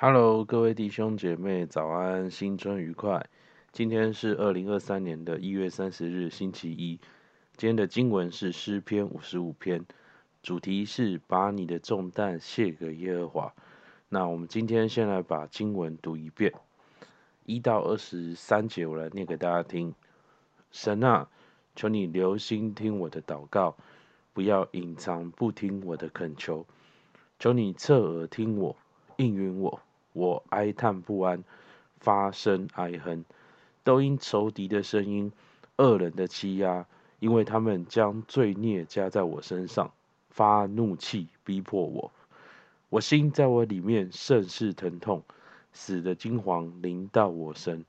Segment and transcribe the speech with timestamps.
[0.00, 3.28] Hello，各位弟兄姐妹，早安，新春愉快。
[3.72, 7.00] 今天是二零二三年的一月三十日，星期一。
[7.56, 9.84] 今天的经文是诗篇五十五篇，
[10.40, 13.54] 主题是把你的重担卸给耶和华。
[14.08, 16.52] 那我们今天先来把经文读一遍，
[17.44, 19.92] 一到二十三节，我来念给大家听。
[20.70, 21.28] 神啊，
[21.74, 23.76] 求你留心听我的祷告，
[24.32, 26.64] 不要隐藏不听我的恳求。
[27.40, 28.76] 求你侧耳听我，
[29.16, 29.80] 应允我。
[30.18, 31.44] 我哀叹不安，
[32.00, 33.24] 发声哀哼，
[33.84, 35.32] 都因仇敌的声音、
[35.76, 36.86] 恶人的欺压，
[37.20, 39.92] 因为他们将罪孽加在我身上，
[40.28, 42.10] 发怒气逼迫我。
[42.90, 45.22] 我心在我里面甚是疼痛，
[45.72, 47.84] 死的惊惶临到我身，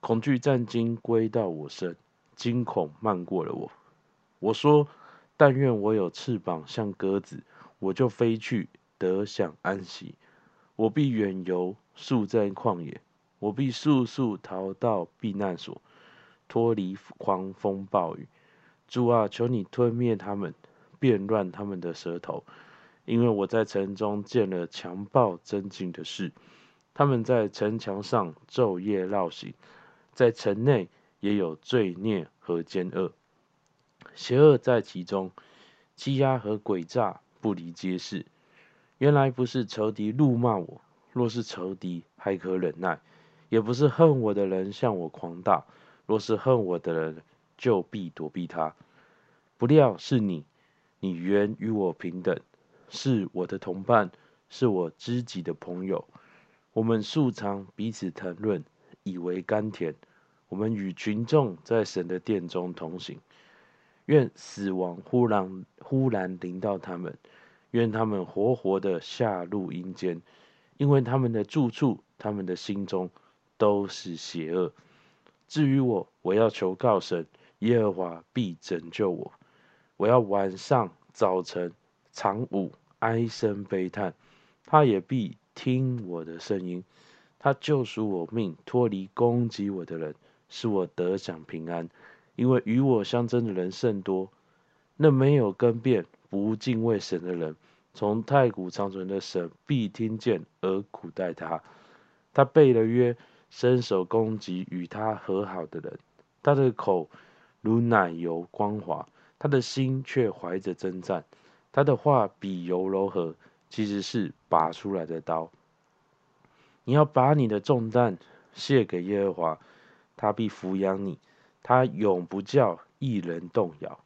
[0.00, 1.96] 恐惧战兢归到我身，
[2.36, 3.72] 惊恐漫过了我。
[4.38, 4.86] 我说：
[5.38, 7.42] 但愿我有翅膀像鸽子，
[7.78, 8.68] 我就飞去，
[8.98, 10.14] 得享安息。
[10.76, 12.98] 我必远游，宿在旷野；
[13.38, 15.80] 我必速速逃到避难所，
[16.48, 18.26] 脱离狂风暴雨。
[18.88, 20.52] 主啊，求你吞灭他们，
[20.98, 22.44] 变乱他们的舌头，
[23.04, 26.32] 因为我在城中见了强暴真经的事。
[26.92, 29.54] 他们在城墙上昼夜绕行，
[30.12, 30.88] 在城内
[31.20, 33.12] 也有罪孽和奸恶，
[34.14, 35.30] 邪恶在其中，
[35.96, 38.26] 欺压和诡诈不离街市。
[38.98, 40.80] 原来不是仇敌怒骂我，
[41.12, 42.98] 若是仇敌还可忍耐；
[43.48, 45.64] 也不是恨我的人向我狂大，
[46.06, 47.22] 若是恨我的人，
[47.56, 48.74] 就必躲避他。
[49.56, 50.44] 不料是你，
[51.00, 52.38] 你原与我平等，
[52.88, 54.10] 是我的同伴，
[54.48, 56.06] 是我知己的朋友。
[56.72, 58.64] 我们素常彼此谈论，
[59.02, 59.94] 以为甘甜。
[60.48, 63.18] 我们与群众在神的殿中同行。
[64.06, 67.16] 愿死亡忽然忽然临到他们。
[67.74, 70.22] 愿他们活活的下入阴间，
[70.76, 73.10] 因为他们的住处、他们的心中
[73.58, 74.72] 都是邪恶。
[75.48, 77.26] 至于我，我要求告神，
[77.58, 79.32] 耶和华必拯救我。
[79.96, 81.72] 我要晚上、早晨、
[82.12, 82.70] 长午
[83.00, 84.14] 哀声悲叹，
[84.64, 86.84] 他也必听我的声音。
[87.40, 90.14] 他救赎我命，脱离攻击我的人，
[90.48, 91.88] 使我得享平安。
[92.36, 94.30] 因为与我相争的人甚多，
[94.96, 96.06] 那没有更变。
[96.34, 97.54] 不敬畏神的人，
[97.92, 101.62] 从太古长存的神必听见而苦待他。
[102.32, 103.16] 他背了约，
[103.50, 105.96] 伸手攻击与他和好的人。
[106.42, 107.08] 他的口
[107.60, 109.06] 如奶油光滑，
[109.38, 111.24] 他的心却怀着征战。
[111.70, 113.36] 他的话比油柔和，
[113.70, 115.48] 其实是拔出来的刀。
[116.82, 118.18] 你要把你的重担
[118.54, 119.58] 卸给耶和华，
[120.16, 121.16] 他必抚养你，
[121.62, 124.00] 他永不叫一人动摇。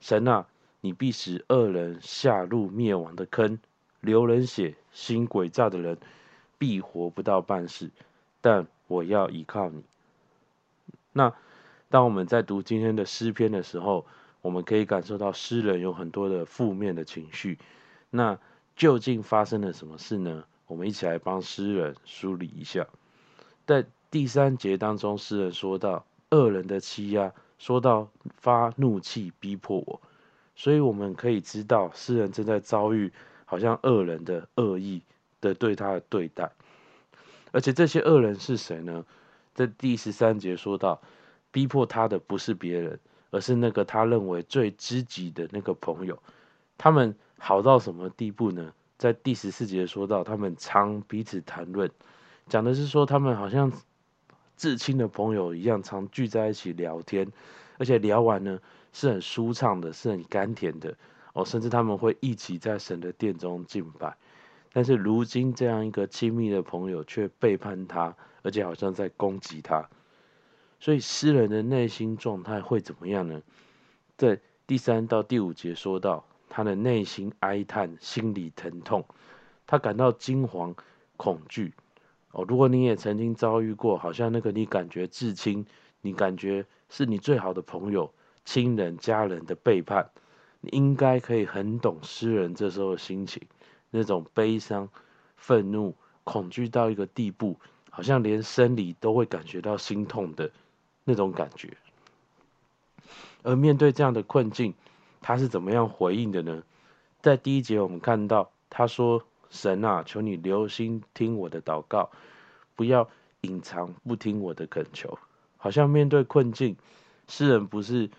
[0.00, 0.46] 神啊！
[0.84, 3.58] 你必使恶人下入灭亡的坑，
[4.02, 5.96] 流人血、行诡诈的人
[6.58, 7.90] 必活不到半世。
[8.42, 9.82] 但我要依靠你。
[11.10, 11.32] 那
[11.88, 14.04] 当我们在读今天的诗篇的时候，
[14.42, 17.58] 我们可以感受到诗人有很多的负面的情绪。
[18.10, 18.38] 那
[18.76, 20.44] 究竟发生了什么事呢？
[20.66, 22.86] 我们一起来帮诗人梳理一下。
[23.64, 30.02] 在第三节当中，诗人说到恶人的欺压，说到发怒气逼迫我。
[30.54, 33.12] 所以我们可以知道，诗人正在遭遇
[33.44, 35.02] 好像恶人的恶意
[35.40, 36.50] 的对他的对待，
[37.52, 39.04] 而且这些恶人是谁呢？
[39.54, 41.00] 在第十三节说到，
[41.50, 42.98] 逼迫他的不是别人，
[43.30, 46.18] 而是那个他认为最知己的那个朋友。
[46.76, 48.72] 他们好到什么地步呢？
[48.96, 51.90] 在第十四节说到，他们常彼此谈论，
[52.48, 53.72] 讲的是说他们好像
[54.56, 57.30] 至亲的朋友一样，常聚在一起聊天，
[57.78, 58.60] 而且聊完呢。
[58.94, 60.96] 是很舒畅的，是很甘甜的
[61.34, 64.16] 哦，甚至他们会一起在神的殿中敬拜。
[64.72, 69.88] 但是如今这样一个亲密的朋友却背叛他，而且好像在攻击他，
[70.78, 73.42] 所以诗人的内心状态会怎么样呢？
[74.16, 79.04] 在第三到第五节说到，他的内心哀叹，心里疼痛，
[79.66, 80.74] 他感到惊惶、
[81.16, 81.74] 恐惧。
[82.30, 85.66] 哦，如果你也曾经遭遇过，好像那个你感觉至亲，
[86.00, 88.12] 你感觉是你最好的朋友。
[88.44, 90.10] 亲人、家人的背叛，
[90.60, 93.42] 你应该可以很懂诗人这时候的心情，
[93.90, 94.88] 那种悲伤、
[95.36, 95.94] 愤怒、
[96.24, 97.58] 恐惧到一个地步，
[97.90, 100.50] 好像连生理都会感觉到心痛的
[101.04, 101.76] 那种感觉。
[103.42, 104.74] 而面对这样的困境，
[105.20, 106.62] 他是怎么样回应的呢？
[107.22, 112.10] 在第一节我们看到他说：“神啊，求你留心听我的祷告，
[112.74, 113.08] 不要
[113.40, 115.18] 隐藏不听我的恳求。”
[115.56, 116.76] 好像面对困境，
[117.26, 118.10] 诗人不是。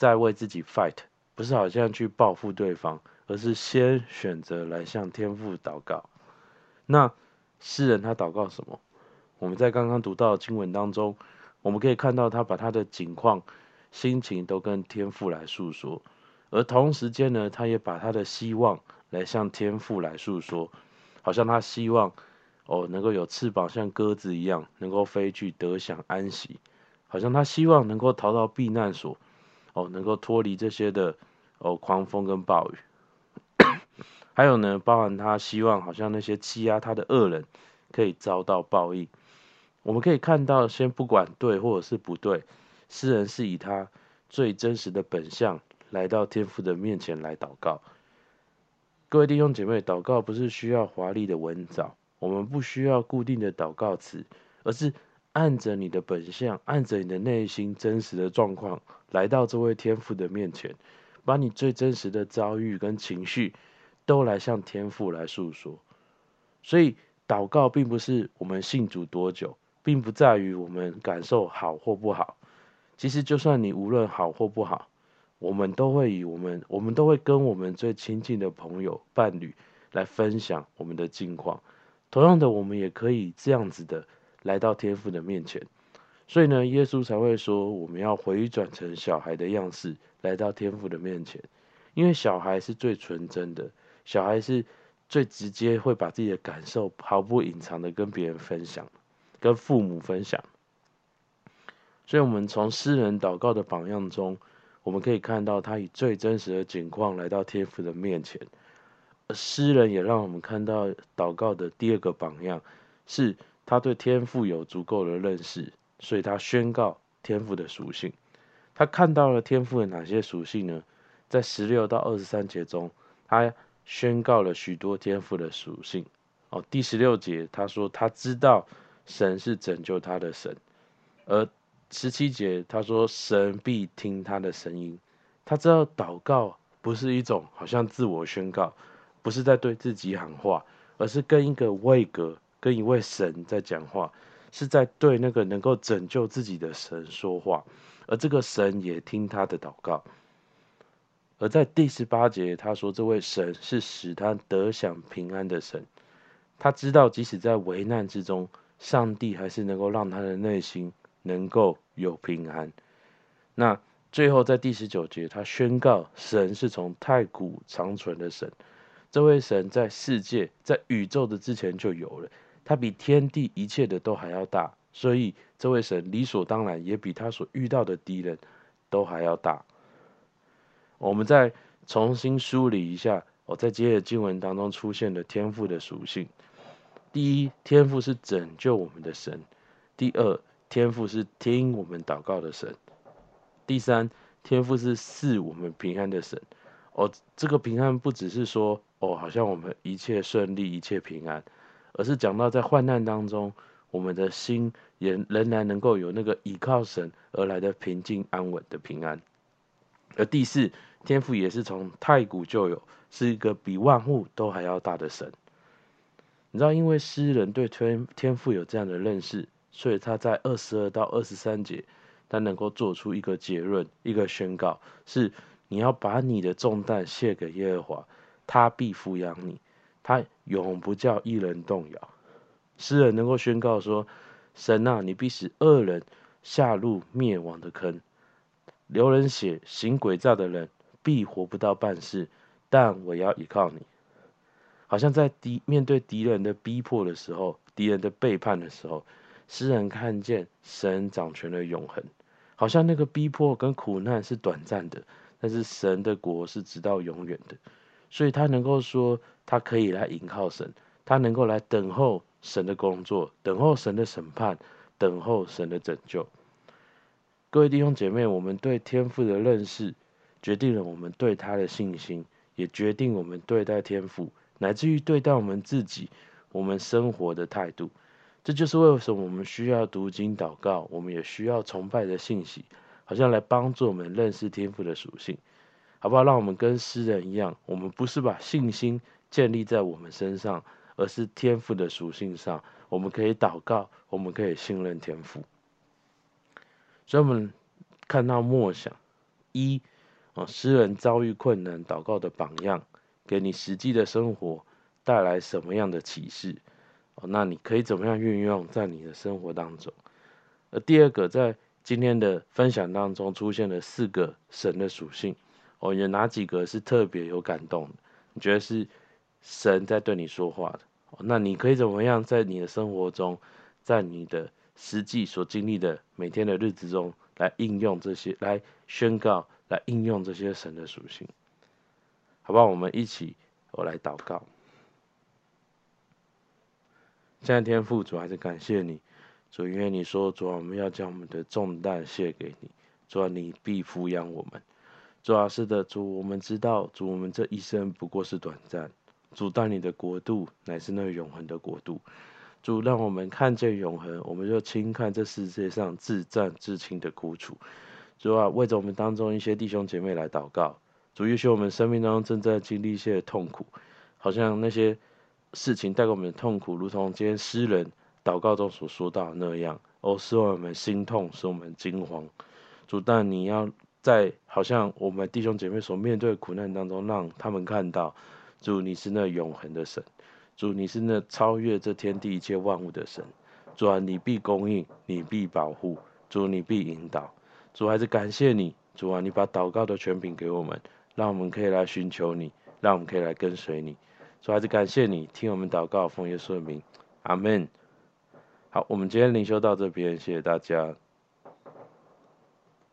[0.00, 0.94] 在为自己 fight，
[1.34, 6.08] 不是好像去报复对方，而是先选择来向天父祷告。
[6.86, 7.12] 那
[7.58, 8.80] 诗人他祷告什么？
[9.38, 11.18] 我们在刚刚读到的经文当中，
[11.60, 13.42] 我们可以看到他把他的景况、
[13.90, 16.00] 心情都跟天父来诉说，
[16.48, 18.80] 而同时间呢，他也把他的希望
[19.10, 20.72] 来向天父来诉说，
[21.20, 22.14] 好像他希望
[22.64, 26.58] 哦能够有翅膀像鸽子一样，能够飞去得享安息，
[27.06, 29.18] 好像他希望能够逃到避难所，
[29.88, 31.16] 能够脱离这些的
[31.58, 32.78] 哦狂风跟暴雨。
[34.34, 37.44] 还有呢，包含他希望，好像那些欺压他的恶人
[37.92, 39.08] 可以遭到报应。
[39.82, 42.44] 我们可以看到，先不管对或者是不对，
[42.88, 43.88] 诗人是以他
[44.28, 45.60] 最真实的本相
[45.90, 47.80] 来到天父的面前来祷告。
[49.08, 54.24] 各位弟兄姐妹，祷告不是需要华丽的文藻，我们不需要固定的祷告词，
[54.62, 54.92] 而是
[55.32, 58.80] 按着你的本相，按着你的内心真实的状况，
[59.10, 60.74] 来到这位天父的面前，
[61.24, 63.52] 把你最真实的遭遇跟情绪。
[64.06, 65.78] 都来向天父来诉说，
[66.64, 66.96] 所以
[67.28, 72.36] 祷告并不是我们信主多久，并不在于我们感受好或不好。
[72.96, 74.88] 其实，就算你无论好或不好，
[75.38, 79.54] 我们都会以我们，我们都会跟我们最亲近的朋友、伴侣
[79.92, 81.62] 来分享我们的近况。
[82.10, 84.04] 同样的，我们也可以这样子的
[84.42, 85.62] 来到天父的面前。
[86.28, 91.42] 所以呢，耶稣才会说，我们要回转成小孩的样式，来到天父的面前，
[91.94, 93.68] 因为小孩是最纯真的。
[94.04, 94.64] 小孩是
[95.08, 98.86] 最直接会把自己的感受毫不隐藏的跟别人分享，
[99.40, 100.42] 跟父母分享。
[102.06, 104.38] 所以，我们从诗人祷告的榜样中，
[104.82, 108.40] 我们可以看到他以最真实的景况来到天父的面前。
[109.34, 112.60] 诗人也让我们看到祷告的第二个榜样，
[113.06, 113.36] 是
[113.70, 118.12] 他对天赋有足够的认识，所以他宣告天赋的属性。
[118.74, 120.82] 他看到了天赋的哪些属性呢？
[121.28, 122.90] 在十六到二十三节中，
[123.28, 123.54] 他。
[123.86, 126.04] 宣告了许多天赋的属性。
[126.50, 128.64] 哦，第十六节他说他知道
[129.04, 130.56] 神是拯救他的神，
[131.24, 131.48] 而
[131.90, 134.96] 十七节他说神必听他的声音。
[135.44, 138.72] 他知道祷告不是一种好像自我宣告，
[139.22, 140.64] 不是在对自己喊话，
[140.96, 144.12] 而是跟一个位格、跟一位神在讲话，
[144.52, 147.64] 是在对那个能够拯救自己的神说话，
[148.06, 150.04] 而这个神也听他的祷告。
[151.38, 155.86] 而在第十八节，他说：“这位神是使他得享平安的神。
[156.58, 158.46] 他知道，即使在危难之中，
[158.78, 160.92] 上帝还是能够让他的内心
[161.22, 162.70] 能够有平安。”
[163.56, 163.80] 那
[164.12, 168.52] 最后在第十九节，他宣告：“神是从太古长存的神。
[169.10, 172.28] 这位神在世界、在宇宙的之前就有了，
[172.70, 174.72] 他比天地一切的都还要大。
[174.92, 178.38] 所以，这位神理所当然也比他所遇到的敌人
[178.88, 179.64] 都还要大。”
[180.98, 181.52] 我们再
[181.84, 186.28] 重新梳理一下，我在接着经文当中出现的天赋的属性。
[187.12, 189.40] 第一，天赋是拯救我们的神；
[189.96, 192.70] 第二，天赋是听我们祷告的神；
[193.66, 194.08] 第三，
[194.44, 196.40] 天赋是赐我们平安的神。
[196.92, 201.42] 哦，这个平安不只是说哦，好像我们一切顺利、一切平安，
[201.92, 203.52] 而是讲到在患难当中，
[203.90, 209.20] 我们的心也仍然能够有那个依靠神而来的平静安稳的平安。
[210.16, 210.70] 而第四，
[211.04, 215.32] 天父也是从太古就有，是一个比万物都还要大的神。
[216.50, 221.84] 你知道，因为诗人对天天父有这样的认识，所以他在二十二到二十三节，
[222.28, 225.32] 他能够做出一个结论，一个宣告：是
[225.68, 228.06] 你要把你的重担卸给耶和华，
[228.48, 229.60] 他必抚养你，
[230.10, 232.08] 他永不叫一人动摇。
[232.78, 234.08] 诗人能够宣告说：
[234.56, 236.02] 神啊，你必使恶人
[236.42, 238.00] 下入灭亡的坑。
[238.88, 240.68] 流人血、行诡诈的人
[241.04, 242.26] 必活不到半世，
[242.68, 243.82] 但我要依靠你。
[244.88, 249.06] 好像在敌面对敌人的逼迫的时候，敌人的背叛的时候，
[249.46, 252.02] 诗人看见神掌权的永恒。
[252.56, 255.04] 好像那个逼迫跟苦难是短暂的，
[255.38, 257.54] 但是神的国是直到永远的。
[258.10, 260.74] 所以他能够说，他可以来引靠神，
[261.04, 264.58] 他能够来等候神的工作，等候神的审判，
[264.98, 266.28] 等候神的拯救。
[267.48, 269.94] 各位弟兄姐妹，我们对天父的认识，
[270.42, 272.24] 决定了我们对他的信心，
[272.54, 276.10] 也决定我们对待天父，乃至于对待我们自己、
[276.52, 277.90] 我们生活的态度。
[278.42, 282.64] 这就是为什么我们需要读经祷告，我们也需要崇拜的信息，
[283.04, 285.36] 好像来帮助我们认识天父的属性，
[286.00, 286.24] 好不好？
[286.24, 290.64] 让我们跟诗人一样，我们不是把信心建立在我们身上，
[290.96, 292.64] 而是天赋的属性上。
[292.88, 295.44] 我们可以祷告，我们可以信任天赋。
[297.06, 297.52] 所以，我们
[298.08, 298.96] 看到默想
[299.52, 299.80] 一
[300.34, 302.82] 哦，诗人遭遇困难，祷告的榜样，
[303.26, 304.64] 给你实际的生活
[305.04, 306.56] 带来什么样的启示？
[307.16, 309.92] 哦，那你可以怎么样运用在你的生活当中？
[310.70, 315.34] 而第二个，在今天的分享当中出现了四个神的属性，
[315.80, 317.94] 哦，有哪几个是特别有感动的？
[318.34, 318.86] 你觉得是
[319.42, 320.80] 神在对你说话的？
[321.10, 323.38] 哦，那你可以怎么样在你的生活中，
[323.82, 331.26] 在你的实际所经历的每天的日子中，来应用这些，来宣告，来应用这些神的属性？
[332.42, 332.66] 好不好？
[332.66, 333.34] 我们一起，
[333.72, 334.42] 我来祷告。
[337.42, 339.00] 现在天父主还是感谢你，
[339.50, 342.68] 主，因为你说主啊，我们要将我们的重担卸给你，
[343.08, 344.60] 主啊，你必抚养我们。
[345.22, 348.90] 主啊，是的，主，我们知道，主，我们这一生不过是短暂，
[349.34, 352.00] 主，但你的国度乃是那永恒的国度。
[352.62, 357.56] 主，让我们看见永恒，我们就轻看这世界上自战自亲的苦楚。
[358.18, 360.78] 主啊，为着我们当中一些弟兄姐妹来祷告。
[361.14, 363.66] 主，也许我们生命当中正在经历一些痛苦，
[364.18, 364.96] 好像那些。
[365.52, 367.90] 事情带给我们的痛苦，如同今天诗人
[368.22, 372.24] 祷告中所说到的那样，哦，使我们心痛，使我们惊慌。
[372.86, 373.68] 主，但你要
[374.02, 378.14] 在好像我们弟兄姐妹所面对的苦难当中，让他们看到，
[378.60, 380.02] 主你是那永恒的神，
[380.56, 383.24] 主你是那超越这天地一切万物的神。
[383.76, 385.96] 主啊，你必供应，你必保护，
[386.28, 387.32] 主你必引导。
[387.72, 390.80] 主还是感谢你，主啊，你把祷告的权柄给我们，
[391.14, 393.96] 让我们可以来寻求你，让我们可以来跟随你。
[394.42, 396.82] 主，还是感谢你听我们祷告，奉耶稣的名，
[397.22, 397.68] 阿门。
[398.70, 400.94] 好，我们今天灵修到这边，谢谢大家。